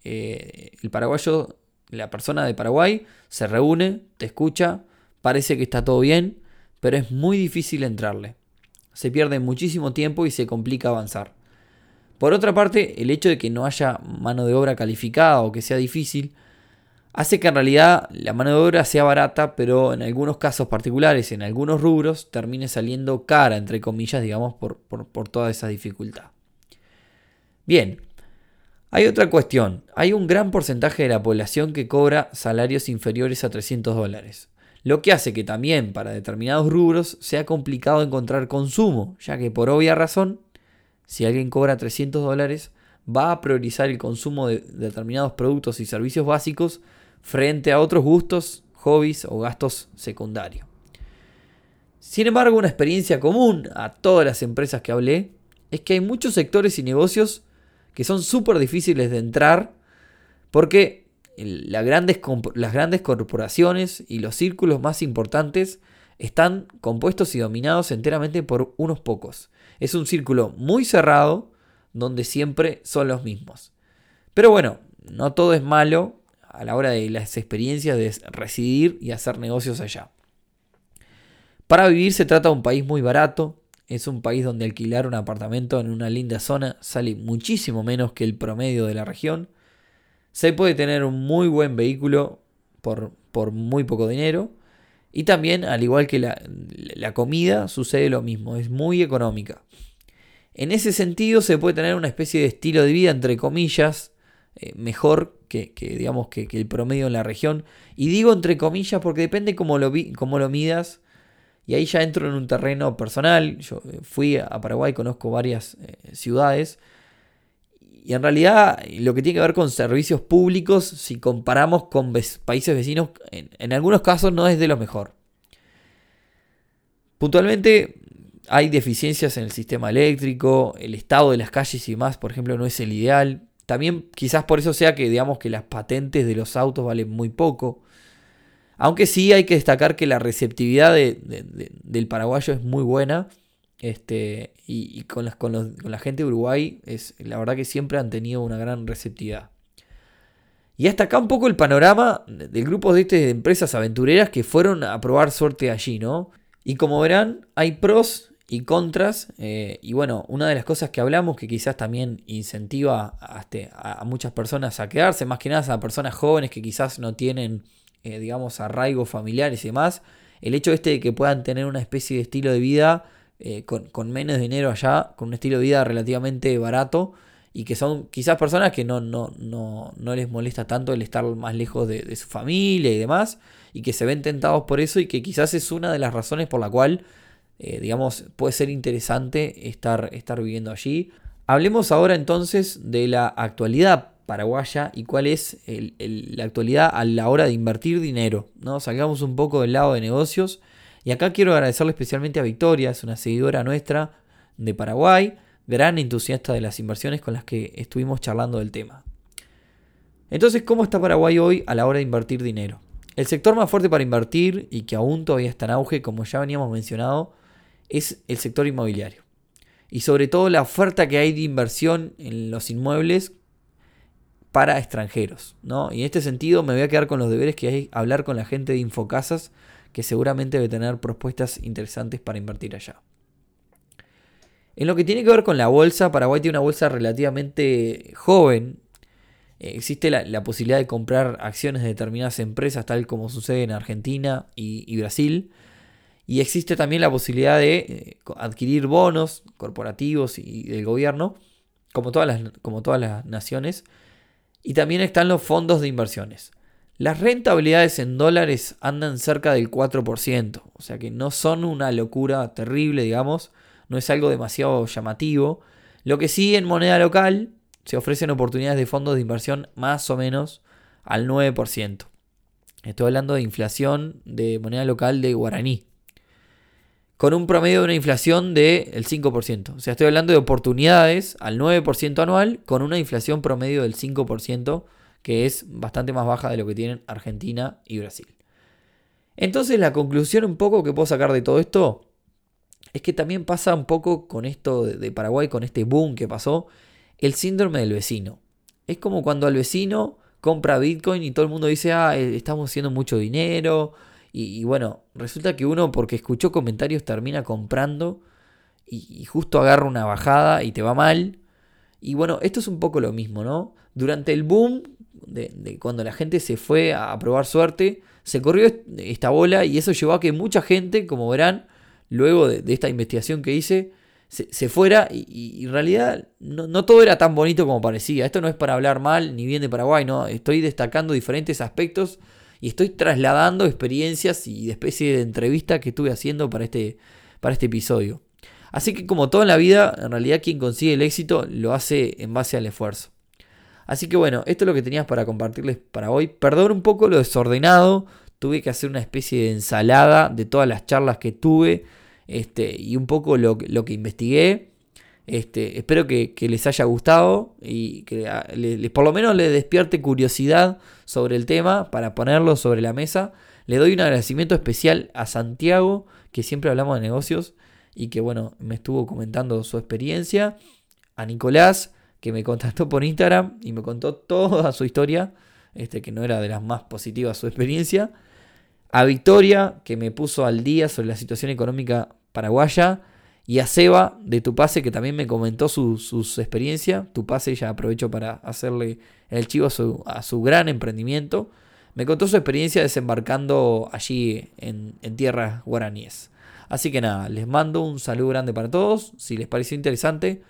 Eh, 0.03 0.71
el 0.81 0.89
paraguayo, 0.89 1.57
la 1.89 2.09
persona 2.09 2.45
de 2.45 2.53
Paraguay, 2.53 3.05
se 3.29 3.47
reúne, 3.47 4.01
te 4.17 4.25
escucha, 4.25 4.83
parece 5.21 5.57
que 5.57 5.63
está 5.63 5.83
todo 5.83 5.99
bien, 5.99 6.39
pero 6.79 6.97
es 6.97 7.11
muy 7.11 7.37
difícil 7.37 7.83
entrarle. 7.83 8.35
Se 8.93 9.09
pierde 9.09 9.39
muchísimo 9.39 9.93
tiempo 9.93 10.25
y 10.25 10.31
se 10.31 10.45
complica 10.45 10.89
avanzar. 10.89 11.33
Por 12.17 12.33
otra 12.33 12.53
parte, 12.53 13.01
el 13.01 13.09
hecho 13.09 13.29
de 13.29 13.37
que 13.37 13.49
no 13.49 13.65
haya 13.65 13.99
mano 14.05 14.45
de 14.45 14.53
obra 14.53 14.75
calificada 14.75 15.41
o 15.41 15.51
que 15.51 15.61
sea 15.61 15.77
difícil, 15.77 16.33
hace 17.13 17.39
que 17.39 17.47
en 17.47 17.55
realidad 17.55 18.09
la 18.11 18.33
mano 18.33 18.49
de 18.49 18.55
obra 18.57 18.85
sea 18.85 19.03
barata, 19.03 19.55
pero 19.55 19.93
en 19.93 20.01
algunos 20.01 20.37
casos 20.37 20.67
particulares, 20.67 21.31
en 21.31 21.41
algunos 21.41 21.81
rubros, 21.81 22.31
termine 22.31 22.67
saliendo 22.67 23.25
cara, 23.25 23.57
entre 23.57 23.79
comillas, 23.79 24.21
digamos, 24.21 24.55
por, 24.55 24.77
por 24.77 25.29
toda 25.29 25.49
esa 25.49 25.67
dificultad. 25.67 26.31
Bien, 27.65 28.01
hay 28.91 29.07
otra 29.07 29.29
cuestión. 29.29 29.83
Hay 29.95 30.13
un 30.13 30.27
gran 30.27 30.51
porcentaje 30.51 31.03
de 31.03 31.09
la 31.09 31.23
población 31.23 31.71
que 31.71 31.87
cobra 31.87 32.29
salarios 32.33 32.89
inferiores 32.89 33.43
a 33.43 33.49
300 33.49 33.95
dólares 33.95 34.49
lo 34.83 35.01
que 35.01 35.13
hace 35.13 35.33
que 35.33 35.43
también 35.43 35.93
para 35.93 36.11
determinados 36.11 36.69
rubros 36.69 37.17
sea 37.21 37.45
complicado 37.45 38.03
encontrar 38.03 38.47
consumo, 38.47 39.15
ya 39.19 39.37
que 39.37 39.49
por 39.49 39.69
obvia 39.69 39.95
razón, 39.95 40.41
si 41.05 41.25
alguien 41.25 41.49
cobra 41.49 41.77
300 41.77 42.21
dólares, 42.21 42.71
va 43.07 43.31
a 43.31 43.41
priorizar 43.41 43.89
el 43.89 43.97
consumo 43.97 44.47
de 44.47 44.59
determinados 44.59 45.33
productos 45.33 45.79
y 45.79 45.85
servicios 45.85 46.25
básicos 46.25 46.81
frente 47.23 47.71
a 47.71 47.79
otros 47.79 48.03
gustos, 48.03 48.63
hobbies 48.73 49.25
o 49.25 49.39
gastos 49.39 49.89
secundarios. 49.95 50.67
Sin 51.99 52.27
embargo, 52.27 52.57
una 52.57 52.67
experiencia 52.67 53.19
común 53.19 53.69
a 53.75 53.93
todas 53.93 54.25
las 54.25 54.43
empresas 54.43 54.81
que 54.81 54.91
hablé 54.91 55.31
es 55.71 55.81
que 55.81 55.93
hay 55.93 56.01
muchos 56.01 56.35
sectores 56.35 56.77
y 56.77 56.83
negocios 56.83 57.43
que 57.95 58.03
son 58.03 58.21
súper 58.21 58.59
difíciles 58.59 59.09
de 59.09 59.17
entrar 59.17 59.73
porque 60.51 61.07
las 61.37 61.83
grandes 61.83 63.01
corporaciones 63.01 64.03
y 64.07 64.19
los 64.19 64.35
círculos 64.35 64.81
más 64.81 65.01
importantes 65.01 65.79
están 66.19 66.67
compuestos 66.81 67.33
y 67.35 67.39
dominados 67.39 67.91
enteramente 67.91 68.43
por 68.43 68.73
unos 68.77 68.99
pocos. 68.99 69.49
Es 69.79 69.95
un 69.95 70.05
círculo 70.05 70.53
muy 70.57 70.85
cerrado 70.85 71.51
donde 71.93 72.23
siempre 72.23 72.81
son 72.83 73.07
los 73.07 73.23
mismos. 73.23 73.71
Pero 74.33 74.51
bueno, 74.51 74.79
no 75.09 75.33
todo 75.33 75.53
es 75.53 75.63
malo 75.63 76.19
a 76.53 76.63
la 76.63 76.75
hora 76.75 76.91
de 76.91 77.09
las 77.09 77.35
experiencias 77.35 77.97
de 77.97 78.15
residir 78.31 78.97
y 79.01 79.11
hacer 79.11 79.39
negocios 79.39 79.81
allá. 79.81 80.11
Para 81.67 81.87
vivir 81.87 82.13
se 82.13 82.25
trata 82.25 82.49
de 82.49 82.55
un 82.55 82.63
país 82.63 82.85
muy 82.85 83.01
barato, 83.01 83.59
es 83.87 84.07
un 84.07 84.21
país 84.21 84.45
donde 84.45 84.65
alquilar 84.65 85.07
un 85.07 85.15
apartamento 85.15 85.79
en 85.79 85.89
una 85.89 86.09
linda 86.09 86.39
zona 86.39 86.77
sale 86.79 87.15
muchísimo 87.15 87.83
menos 87.83 88.13
que 88.13 88.23
el 88.23 88.35
promedio 88.35 88.85
de 88.85 88.93
la 88.93 89.05
región. 89.05 89.49
Se 90.31 90.53
puede 90.53 90.75
tener 90.75 91.03
un 91.03 91.25
muy 91.25 91.47
buen 91.47 91.75
vehículo 91.75 92.39
por, 92.81 93.11
por 93.31 93.51
muy 93.51 93.83
poco 93.83 94.07
dinero. 94.07 94.51
Y 95.11 95.23
también, 95.23 95.63
al 95.63 95.83
igual 95.83 96.07
que 96.07 96.17
la, 96.17 96.41
la, 96.47 97.13
comida, 97.13 97.67
sucede 97.67 98.09
lo 98.09 98.23
mismo, 98.23 98.57
es 98.57 98.69
muy 98.69 99.03
económica. 99.03 99.61
En 100.55 100.71
ese 100.71 100.91
sentido 100.91 101.41
se 101.41 101.57
puede 101.57 101.75
tener 101.75 101.95
una 101.95 102.07
especie 102.07 102.41
de 102.41 102.47
estilo 102.47 102.83
de 102.83 102.91
vida, 102.91 103.11
entre 103.11 103.37
comillas, 103.37 104.11
eh, 104.55 104.73
mejor 104.75 105.39
que, 105.53 105.97
digamos, 105.97 106.27
que, 106.27 106.47
el 106.51 106.67
promedio 106.67 107.07
en 107.07 107.13
la 107.13 107.23
región. 107.23 107.63
Y 107.95 108.07
digo 108.09 108.33
entre 108.33 108.57
comillas 108.57 109.01
porque 109.01 109.21
depende 109.21 109.55
cómo 109.55 109.77
lo, 109.77 109.91
cómo 110.15 110.39
lo 110.39 110.49
midas. 110.49 110.99
Y 111.65 111.75
ahí 111.75 111.85
ya 111.85 112.01
entro 112.01 112.27
en 112.27 112.33
un 112.33 112.47
terreno 112.47 112.97
personal. 112.97 113.57
Yo 113.59 113.81
eh, 113.91 113.99
fui 114.01 114.37
a 114.37 114.49
Paraguay, 114.61 114.93
conozco 114.93 115.31
varias 115.31 115.77
eh, 115.81 116.15
ciudades. 116.15 116.79
Y 118.05 118.13
en 118.13 118.21
realidad 118.21 118.83
lo 118.99 119.13
que 119.13 119.21
tiene 119.21 119.37
que 119.37 119.41
ver 119.41 119.53
con 119.53 119.71
servicios 119.71 120.19
públicos, 120.19 120.83
si 120.83 121.19
comparamos 121.19 121.85
con 121.85 122.11
países 122.43 122.75
vecinos, 122.75 123.09
en, 123.31 123.71
algunos 123.71 124.01
casos 124.01 124.33
no 124.33 124.47
es 124.47 124.59
de 124.59 124.67
lo 124.67 124.75
mejor. 124.75 125.13
Puntualmente 127.17 127.95
hay 128.49 128.67
deficiencias 128.67 129.37
en 129.37 129.45
el 129.45 129.51
sistema 129.51 129.89
eléctrico, 129.89 130.75
el 130.79 130.95
estado 130.95 131.31
de 131.31 131.37
las 131.37 131.49
calles 131.49 131.87
y 131.87 131.95
más, 131.95 132.17
por 132.17 132.31
ejemplo, 132.31 132.57
no 132.57 132.65
es 132.65 132.77
el 132.81 132.91
ideal. 132.91 133.47
También 133.65 134.05
quizás 134.15 134.43
por 134.43 134.59
eso 134.59 134.73
sea 134.73 134.95
que 134.95 135.09
digamos 135.09 135.37
que 135.37 135.49
las 135.49 135.63
patentes 135.63 136.25
de 136.25 136.35
los 136.35 136.55
autos 136.55 136.85
valen 136.85 137.09
muy 137.09 137.29
poco. 137.29 137.81
Aunque 138.77 139.05
sí 139.05 139.31
hay 139.31 139.45
que 139.45 139.55
destacar 139.55 139.95
que 139.95 140.07
la 140.07 140.19
receptividad 140.19 140.93
del 140.93 142.07
paraguayo 142.07 142.53
es 142.53 142.63
muy 142.63 142.83
buena. 142.83 143.29
Este, 143.79 144.53
y, 144.65 145.03
con, 145.03 145.25
las, 145.25 145.35
con, 145.35 145.75
la 145.83 145.99
gente 145.99 146.23
de 146.23 146.27
Uruguay, 146.27 146.79
es, 146.85 147.15
la 147.17 147.37
verdad 147.37 147.55
que 147.55 147.65
siempre 147.65 147.97
han 147.97 148.09
tenido 148.09 148.41
una 148.41 148.57
gran 148.57 148.87
receptividad. 148.87 149.49
Y 150.77 150.87
hasta 150.87 151.05
acá 151.05 151.17
un 151.17 151.27
poco 151.27 151.47
el 151.47 151.55
panorama 151.55 152.23
del 152.27 152.63
grupo 152.63 152.93
de, 152.93 153.01
este, 153.01 153.17
de 153.17 153.29
empresas 153.29 153.75
aventureras 153.75 154.29
que 154.29 154.43
fueron 154.43 154.83
a 154.83 154.99
probar 155.01 155.31
suerte 155.31 155.69
allí, 155.69 155.99
¿no? 155.99 156.31
Y 156.63 156.75
como 156.75 156.99
verán, 157.01 157.45
hay 157.55 157.73
pros 157.73 158.32
y 158.53 158.65
contras. 158.65 159.33
Eh, 159.39 159.79
y 159.81 159.93
bueno, 159.93 160.25
una 160.27 160.47
de 160.47 160.53
las 160.53 160.63
cosas 160.63 160.91
que 160.91 161.01
hablamos 161.01 161.35
que 161.35 161.47
quizás 161.47 161.75
también 161.75 162.21
incentiva 162.27 163.17
a, 163.19 163.39
este, 163.39 163.71
a, 163.73 164.03
muchas 164.05 164.31
personas 164.31 164.79
a 164.79 164.89
quedarse, 164.89 165.25
más 165.25 165.39
que 165.39 165.49
nada 165.49 165.73
a 165.73 165.79
personas 165.79 166.13
jóvenes 166.13 166.51
que 166.51 166.61
quizás 166.61 166.99
no 166.99 167.15
tienen, 167.15 167.63
eh, 168.03 168.19
digamos, 168.19 168.59
arraigos 168.59 169.09
familiares 169.09 169.65
y 169.65 169.69
demás, 169.69 170.03
el 170.41 170.53
hecho 170.53 170.71
este 170.71 170.91
de 170.91 170.99
que 170.99 171.11
puedan 171.11 171.41
tener 171.43 171.65
una 171.65 171.79
especie 171.79 172.17
de 172.17 172.21
estilo 172.21 172.51
de 172.51 172.59
vida 172.59 173.05
eh, 173.39 173.65
con, 173.65 174.11
menos 174.11 174.37
dinero 174.37 174.69
allá, 174.69 175.13
con 175.15 175.29
un 175.29 175.33
estilo 175.33 175.57
de 175.57 175.63
vida 175.63 175.83
relativamente 175.83 176.55
barato. 176.59 177.13
Y 177.55 177.65
que 177.65 177.75
son 177.75 178.07
quizás 178.07 178.37
personas 178.37 178.71
que 178.71 178.83
no, 178.83 178.99
no, 178.99 179.31
no, 179.37 179.93
no 179.97 180.15
les 180.15 180.29
molesta 180.29 180.65
tanto 180.65 180.93
el 180.93 181.03
estar 181.03 181.23
más 181.23 181.53
lejos 181.53 181.87
de 181.87 182.15
su 182.15 182.27
familia 182.27 182.91
y 182.91 182.97
demás. 182.97 183.39
Y 183.73 183.83
que 183.83 183.93
se 183.93 184.05
ven 184.05 184.21
tentados 184.23 184.63
por 184.63 184.79
eso 184.79 184.99
y 184.99 185.07
que 185.07 185.21
quizás 185.21 185.53
es 185.53 185.71
una 185.71 185.91
de 185.91 185.99
las 185.99 186.13
razones 186.13 186.47
por 186.47 186.59
la 186.59 186.69
cual 186.69 187.05
eh, 187.65 187.79
digamos, 187.79 188.25
puede 188.35 188.51
ser 188.51 188.69
interesante 188.69 189.69
estar, 189.69 190.09
estar 190.11 190.43
viviendo 190.43 190.69
allí. 190.69 191.11
Hablemos 191.47 191.93
ahora 191.93 192.13
entonces 192.13 192.91
de 192.91 193.07
la 193.07 193.25
actualidad 193.25 194.09
paraguaya 194.25 194.91
y 194.93 195.05
cuál 195.05 195.27
es 195.27 195.59
la 195.65 196.43
actualidad 196.43 196.89
a 196.93 197.05
la 197.05 197.29
hora 197.29 197.45
de 197.45 197.53
invertir 197.53 198.01
dinero. 198.01 198.49
¿no? 198.59 198.81
Salgamos 198.81 199.21
un 199.21 199.37
poco 199.37 199.61
del 199.61 199.71
lado 199.71 199.93
de 199.93 200.01
negocios. 200.01 200.59
Y 201.05 201.11
acá 201.11 201.31
quiero 201.31 201.53
agradecerle 201.53 201.91
especialmente 201.91 202.41
a 202.41 202.43
Victoria, 202.43 202.89
es 202.89 203.01
una 203.05 203.15
seguidora 203.15 203.63
nuestra 203.63 204.11
de 204.57 204.73
Paraguay, 204.73 205.35
gran 205.65 205.97
entusiasta 205.97 206.51
de 206.51 206.59
las 206.59 206.81
inversiones 206.81 207.21
con 207.21 207.33
las 207.33 207.45
que 207.45 207.71
estuvimos 207.77 208.19
charlando 208.19 208.59
del 208.59 208.71
tema. 208.71 209.03
Entonces, 210.29 210.63
¿cómo 210.63 210.83
está 210.83 210.99
Paraguay 210.99 211.39
hoy 211.39 211.63
a 211.65 211.75
la 211.75 211.85
hora 211.85 211.99
de 211.99 212.03
invertir 212.03 212.43
dinero? 212.43 212.81
El 213.15 213.27
sector 213.27 213.55
más 213.55 213.69
fuerte 213.69 213.89
para 213.89 214.03
invertir 214.03 214.67
y 214.69 214.81
que 214.81 214.97
aún 214.97 215.23
todavía 215.23 215.49
está 215.49 215.65
en 215.65 215.71
auge, 215.71 216.01
como 216.01 216.25
ya 216.25 216.41
veníamos 216.41 216.69
mencionado, 216.69 217.33
es 217.93 218.23
el 218.27 218.37
sector 218.37 218.67
inmobiliario. 218.67 219.23
Y 219.89 220.01
sobre 220.01 220.27
todo 220.27 220.49
la 220.49 220.63
oferta 220.63 221.07
que 221.07 221.19
hay 221.19 221.31
de 221.31 221.41
inversión 221.41 222.15
en 222.17 222.49
los 222.49 222.71
inmuebles 222.71 223.33
para 224.51 224.79
extranjeros. 224.79 225.55
¿no? 225.61 225.93
Y 225.93 225.99
en 225.99 226.05
este 226.05 226.21
sentido 226.21 226.63
me 226.63 226.73
voy 226.73 226.81
a 226.81 226.87
quedar 226.87 227.05
con 227.05 227.19
los 227.19 227.29
deberes 227.29 227.55
que 227.55 227.67
hay 227.67 227.89
hablar 227.91 228.23
con 228.23 228.35
la 228.35 228.45
gente 228.45 228.73
de 228.73 228.79
Infocasas, 228.79 229.51
que 229.91 230.01
seguramente 230.01 230.57
debe 230.57 230.69
tener 230.69 230.99
propuestas 230.99 231.59
interesantes 231.61 232.19
para 232.19 232.39
invertir 232.39 232.75
allá. 232.75 233.01
En 234.75 234.87
lo 234.87 234.95
que 234.95 235.03
tiene 235.03 235.23
que 235.23 235.29
ver 235.29 235.43
con 235.43 235.57
la 235.57 235.67
bolsa, 235.67 236.11
Paraguay 236.11 236.41
tiene 236.41 236.57
una 236.57 236.63
bolsa 236.63 236.89
relativamente 236.89 238.11
joven. 238.15 238.79
existe 239.59 240.09
la, 240.09 240.43
posibilidad 240.43 240.79
de 240.79 240.87
comprar 240.87 241.37
acciones 241.39 241.83
de 241.83 241.89
determinadas 241.89 242.39
empresas, 242.39 242.87
tal 242.87 243.05
como 243.05 243.29
sucede 243.29 243.61
en 243.61 243.69
Argentina 243.69 244.47
y 244.55 244.97
Brasil. 244.97 245.51
Y 246.25 246.39
existe 246.39 246.75
también 246.75 247.01
la 247.01 247.11
posibilidad 247.11 247.57
de 247.59 247.75
eh, 247.77 248.17
adquirir 248.37 248.87
bonos 248.87 249.43
corporativos 249.57 250.39
y 250.39 250.63
del 250.63 250.85
gobierno, 250.85 251.35
como 251.93 252.11
todas, 252.11 252.27
las, 252.27 252.53
como 252.61 252.81
todas 252.81 252.99
las 252.99 253.25
naciones. 253.25 253.83
Y 254.61 254.73
también 254.73 255.01
están 255.01 255.27
los 255.27 255.41
fondos 255.41 255.81
de 255.81 255.89
inversiones. 255.89 256.51
Las 256.97 257.19
rentabilidades 257.19 257.99
en 257.99 258.17
dólares 258.17 258.77
andan 258.79 259.19
cerca 259.19 259.53
del 259.53 259.69
4%, 259.69 260.61
o 260.73 260.81
sea 260.81 260.99
que 260.99 261.11
no 261.11 261.31
son 261.31 261.65
una 261.65 261.91
locura 261.91 262.53
terrible, 262.53 263.03
digamos, 263.03 263.51
no 263.89 263.97
es 263.97 264.09
algo 264.09 264.29
demasiado 264.29 264.85
llamativo. 264.85 265.61
Lo 266.03 266.17
que 266.17 266.27
sí 266.27 266.55
en 266.55 266.65
moneda 266.65 266.99
local 266.99 267.49
se 267.83 267.97
ofrecen 267.97 268.29
oportunidades 268.29 268.79
de 268.79 268.85
fondos 268.85 269.15
de 269.15 269.21
inversión 269.21 269.67
más 269.75 270.09
o 270.09 270.17
menos 270.17 270.61
al 271.03 271.27
9%. 271.27 272.05
Estoy 272.83 273.07
hablando 273.07 273.33
de 273.33 273.41
inflación 273.41 274.21
de 274.23 274.59
moneda 274.59 274.85
local 274.85 275.21
de 275.21 275.33
guaraní 275.33 275.87
con 277.23 277.33
un 277.33 277.47
promedio 277.47 277.79
de 277.79 277.85
una 277.85 277.93
inflación 277.93 278.53
del 278.53 279.05
5%. 279.05 279.75
O 279.77 279.79
sea, 279.79 279.91
estoy 279.91 280.07
hablando 280.07 280.33
de 280.33 280.37
oportunidades 280.37 281.37
al 281.39 281.57
9% 281.57 282.21
anual 282.21 282.59
con 282.65 282.81
una 282.81 282.99
inflación 282.99 283.41
promedio 283.41 283.83
del 283.83 283.95
5%, 283.95 284.83
que 285.21 285.45
es 285.45 285.63
bastante 285.69 286.11
más 286.11 286.25
baja 286.25 286.49
de 286.49 286.57
lo 286.57 286.67
que 286.67 286.75
tienen 286.75 287.01
Argentina 287.07 287.79
y 287.85 287.99
Brasil. 287.99 288.27
Entonces 289.37 289.79
la 289.79 289.93
conclusión 289.93 290.43
un 290.43 290.57
poco 290.57 290.83
que 290.83 290.91
puedo 290.91 291.05
sacar 291.05 291.31
de 291.31 291.41
todo 291.41 291.61
esto 291.61 292.01
es 292.91 293.01
que 293.01 293.13
también 293.13 293.45
pasa 293.45 293.73
un 293.73 293.85
poco 293.85 294.27
con 294.27 294.43
esto 294.43 294.83
de 294.83 295.11
Paraguay, 295.13 295.47
con 295.47 295.63
este 295.63 295.85
boom 295.85 296.15
que 296.15 296.27
pasó, 296.27 296.67
el 297.19 297.35
síndrome 297.35 297.79
del 297.79 297.93
vecino. 297.93 298.39
Es 298.85 298.97
como 298.97 299.23
cuando 299.23 299.47
al 299.47 299.53
vecino 299.53 300.17
compra 300.41 300.77
Bitcoin 300.77 301.23
y 301.23 301.31
todo 301.31 301.45
el 301.45 301.49
mundo 301.49 301.67
dice, 301.67 301.93
ah, 301.93 302.17
eh, 302.17 302.35
estamos 302.35 302.69
haciendo 302.69 302.91
mucho 302.91 303.17
dinero, 303.17 303.93
y, 304.35 304.63
bueno, 304.63 305.03
resulta 305.13 305.55
que 305.55 305.67
uno 305.67 305.91
porque 305.91 306.15
escuchó 306.15 306.51
comentarios 306.51 307.05
termina 307.05 307.43
comprando 307.43 308.21
y, 308.87 309.23
justo 309.25 309.61
agarra 309.61 309.85
una 309.85 310.05
bajada 310.05 310.63
y 310.63 310.71
te 310.71 310.81
va 310.81 310.95
mal. 310.95 311.37
Y 312.01 312.15
bueno, 312.15 312.39
esto 312.41 312.59
es 312.59 312.67
un 312.67 312.79
poco 312.79 312.99
lo 312.99 313.13
mismo, 313.13 313.43
¿no? 313.43 313.75
Durante 313.93 314.33
el 314.33 314.41
boom 314.41 314.83
de, 315.27 315.77
cuando 315.79 316.03
la 316.03 316.11
gente 316.11 316.39
se 316.39 316.57
fue 316.57 316.95
a, 316.95 317.17
probar 317.19 317.45
suerte, 317.45 318.01
se 318.23 318.41
corrió 318.41 318.73
esta 318.97 319.29
bola 319.29 319.65
y 319.65 319.77
eso 319.77 319.91
llevó 319.91 320.13
a 320.13 320.19
que 320.19 320.31
mucha 320.31 320.63
gente, 320.63 321.05
como 321.05 321.29
verán, 321.29 321.67
luego 322.09 322.47
de, 322.47 322.63
esta 322.73 322.89
investigación 322.89 323.43
que 323.43 323.53
hice, 323.53 323.91
se, 324.29 324.67
fuera 324.67 325.09
y, 325.11 325.63
en 325.63 325.71
realidad 325.71 326.27
no, 326.39 326.85
todo 326.85 327.03
era 327.03 327.19
tan 327.19 327.35
bonito 327.35 327.67
como 327.67 327.81
parecía. 327.81 328.25
Esto 328.25 328.41
no 328.41 328.47
es 328.47 328.55
para 328.55 328.73
hablar 328.73 328.99
mal 328.99 329.35
ni 329.35 329.45
bien 329.45 329.61
de 329.61 329.69
Paraguay, 329.69 330.05
no. 330.05 330.25
Estoy 330.25 330.59
destacando 330.59 331.13
diferentes 331.13 331.61
aspectos 331.61 332.17
y 332.63 332.69
estoy 332.69 332.87
trasladando 332.87 333.65
experiencias 333.65 334.47
y 334.47 334.67
de 334.67 334.71
especie 334.71 335.17
de 335.17 335.21
entrevista 335.21 335.81
que 335.81 335.89
estuve 335.89 336.11
haciendo 336.11 336.49
para 336.49 336.63
este, 336.63 336.95
para 337.41 337.51
este 337.51 337.65
episodio. 337.65 338.21
Así 338.71 338.93
que 338.93 339.05
como 339.05 339.29
todo 339.29 339.41
en 339.41 339.49
la 339.49 339.57
vida, 339.57 339.93
en 339.97 340.11
realidad 340.11 340.39
quien 340.41 340.59
consigue 340.59 340.93
el 340.93 341.01
éxito 341.01 341.45
lo 341.49 341.73
hace 341.73 342.15
en 342.19 342.33
base 342.33 342.55
al 342.55 342.65
esfuerzo. 342.65 343.09
Así 343.85 344.07
que 344.07 344.15
bueno, 344.15 344.43
esto 344.45 344.63
es 344.63 344.67
lo 344.67 344.73
que 344.73 344.81
tenías 344.81 345.05
para 345.05 345.25
compartirles 345.25 345.77
para 345.91 346.09
hoy. 346.09 346.27
Perdón 346.27 346.71
un 346.71 346.83
poco 346.83 347.09
lo 347.09 347.17
desordenado, 347.17 348.05
tuve 348.39 348.61
que 348.61 348.69
hacer 348.69 348.89
una 348.89 349.01
especie 349.01 349.43
de 349.43 349.51
ensalada 349.51 350.29
de 350.29 350.45
todas 350.45 350.65
las 350.65 350.85
charlas 350.85 351.17
que 351.17 351.33
tuve 351.33 351.83
este, 352.27 352.79
y 352.79 352.95
un 352.95 353.07
poco 353.07 353.35
lo, 353.35 353.57
lo 353.67 353.83
que 353.83 353.91
investigué. 353.91 354.71
Este, 355.25 355.77
espero 355.77 356.05
que, 356.05 356.35
les 356.39 356.67
haya 356.67 356.83
gustado 356.83 357.55
y 357.61 358.03
que 358.03 358.91
por 358.93 359.05
lo 359.05 359.13
menos 359.13 359.35
les 359.35 359.51
despierte 359.51 360.01
curiosidad 360.01 360.79
sobre 361.05 361.37
el 361.37 361.45
tema 361.45 361.91
para 361.91 362.13
ponerlo 362.13 362.55
sobre 362.55 362.81
la 362.81 362.93
mesa. 362.93 363.33
Le 363.65 363.77
doy 363.77 363.93
un 363.93 364.01
agradecimiento 364.01 364.53
especial 364.53 365.11
a 365.13 365.25
Santiago, 365.25 366.07
que 366.31 366.43
siempre 366.43 366.69
hablamos 366.69 366.95
de 366.95 367.01
negocios 367.01 367.53
y 367.95 368.07
que 368.07 368.19
bueno, 368.19 368.55
me 368.59 368.75
estuvo 368.75 369.05
comentando 369.05 369.63
su 369.63 369.77
experiencia. 369.77 370.57
A 371.15 371.25
Nicolás, 371.25 371.93
que 372.19 372.33
me 372.33 372.43
contactó 372.43 372.89
por 372.89 373.03
Instagram 373.03 373.59
y 373.61 373.71
me 373.71 373.83
contó 373.83 374.15
toda 374.15 374.71
su 374.71 374.83
historia, 374.83 375.33
este, 375.75 376.01
que 376.01 376.11
no 376.11 376.23
era 376.23 376.41
de 376.41 376.49
las 376.49 376.61
más 376.61 376.83
positivas 376.83 377.37
su 377.37 377.47
experiencia. 377.47 378.11
a 378.91 379.05
Victoria, 379.05 379.81
que 379.85 379.97
me 379.97 380.11
puso 380.11 380.45
al 380.45 380.63
día 380.63 380.89
sobre 380.89 381.07
la 381.07 381.15
situación 381.15 381.49
económica 381.49 382.15
paraguaya, 382.31 383.01
y 383.45 383.59
a 383.59 383.67
Seba 383.67 384.17
de 384.21 384.41
Tu 384.41 384.55
Pase, 384.55 384.81
que 384.81 384.91
también 384.91 385.15
me 385.15 385.27
comentó 385.27 385.67
su, 385.67 385.95
experiencia. 386.37 387.07
Tu 387.13 387.25
Pase, 387.25 387.55
ya 387.55 387.69
aprovecho 387.69 388.09
para 388.09 388.35
hacerle 388.35 388.99
el 389.29 389.47
chivo 389.47 389.67
a 390.05 390.21
su, 390.21 390.41
gran 390.41 390.69
emprendimiento. 390.69 391.49
Me 391.95 392.05
contó 392.05 392.27
su 392.27 392.37
experiencia 392.37 392.81
desembarcando 392.81 393.89
allí 393.91 394.51
en, 394.57 394.95
en 395.01 395.15
tierras 395.15 395.63
guaraníes. 395.65 396.31
Así 396.69 396.91
que 396.91 397.01
nada, 397.01 397.29
les 397.29 397.45
mando 397.45 397.81
un 397.81 397.99
saludo 397.99 398.29
grande 398.29 398.53
para 398.53 398.71
todos. 398.71 399.11
Si 399.17 399.37
les 399.37 399.47
pareció 399.47 399.75
interesante, 399.75 400.41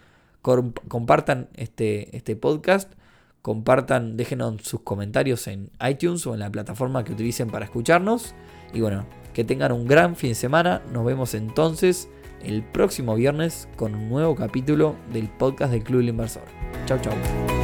compartan 0.41 1.50
este, 1.55 2.15
este 2.15 2.35
podcast. 2.35 2.93
Compartan, 3.41 4.15
déjenos 4.15 4.62
sus 4.62 4.81
comentarios 4.81 5.47
en 5.47 5.69
iTunes 5.85 6.25
o 6.27 6.33
en 6.33 6.39
la 6.39 6.50
plataforma 6.50 7.03
que 7.03 7.12
utilicen 7.12 7.50
para 7.50 7.65
escucharnos. 7.65 8.35
Y 8.73 8.81
bueno, 8.81 9.05
que 9.33 9.43
tengan 9.43 9.71
un 9.71 9.85
gran 9.85 10.15
fin 10.15 10.29
de 10.29 10.35
semana. 10.35 10.81
Nos 10.93 11.03
vemos 11.03 11.33
entonces 11.33 12.07
el 12.43 12.63
próximo 12.63 13.15
viernes 13.15 13.67
con 13.75 13.95
un 13.95 14.09
nuevo 14.09 14.35
capítulo 14.35 14.95
del 15.12 15.29
podcast 15.29 15.71
del 15.71 15.83
Club 15.83 16.00
del 16.00 16.09
Inversor. 16.09 16.43
Chau, 16.85 17.00
chau. 17.00 17.62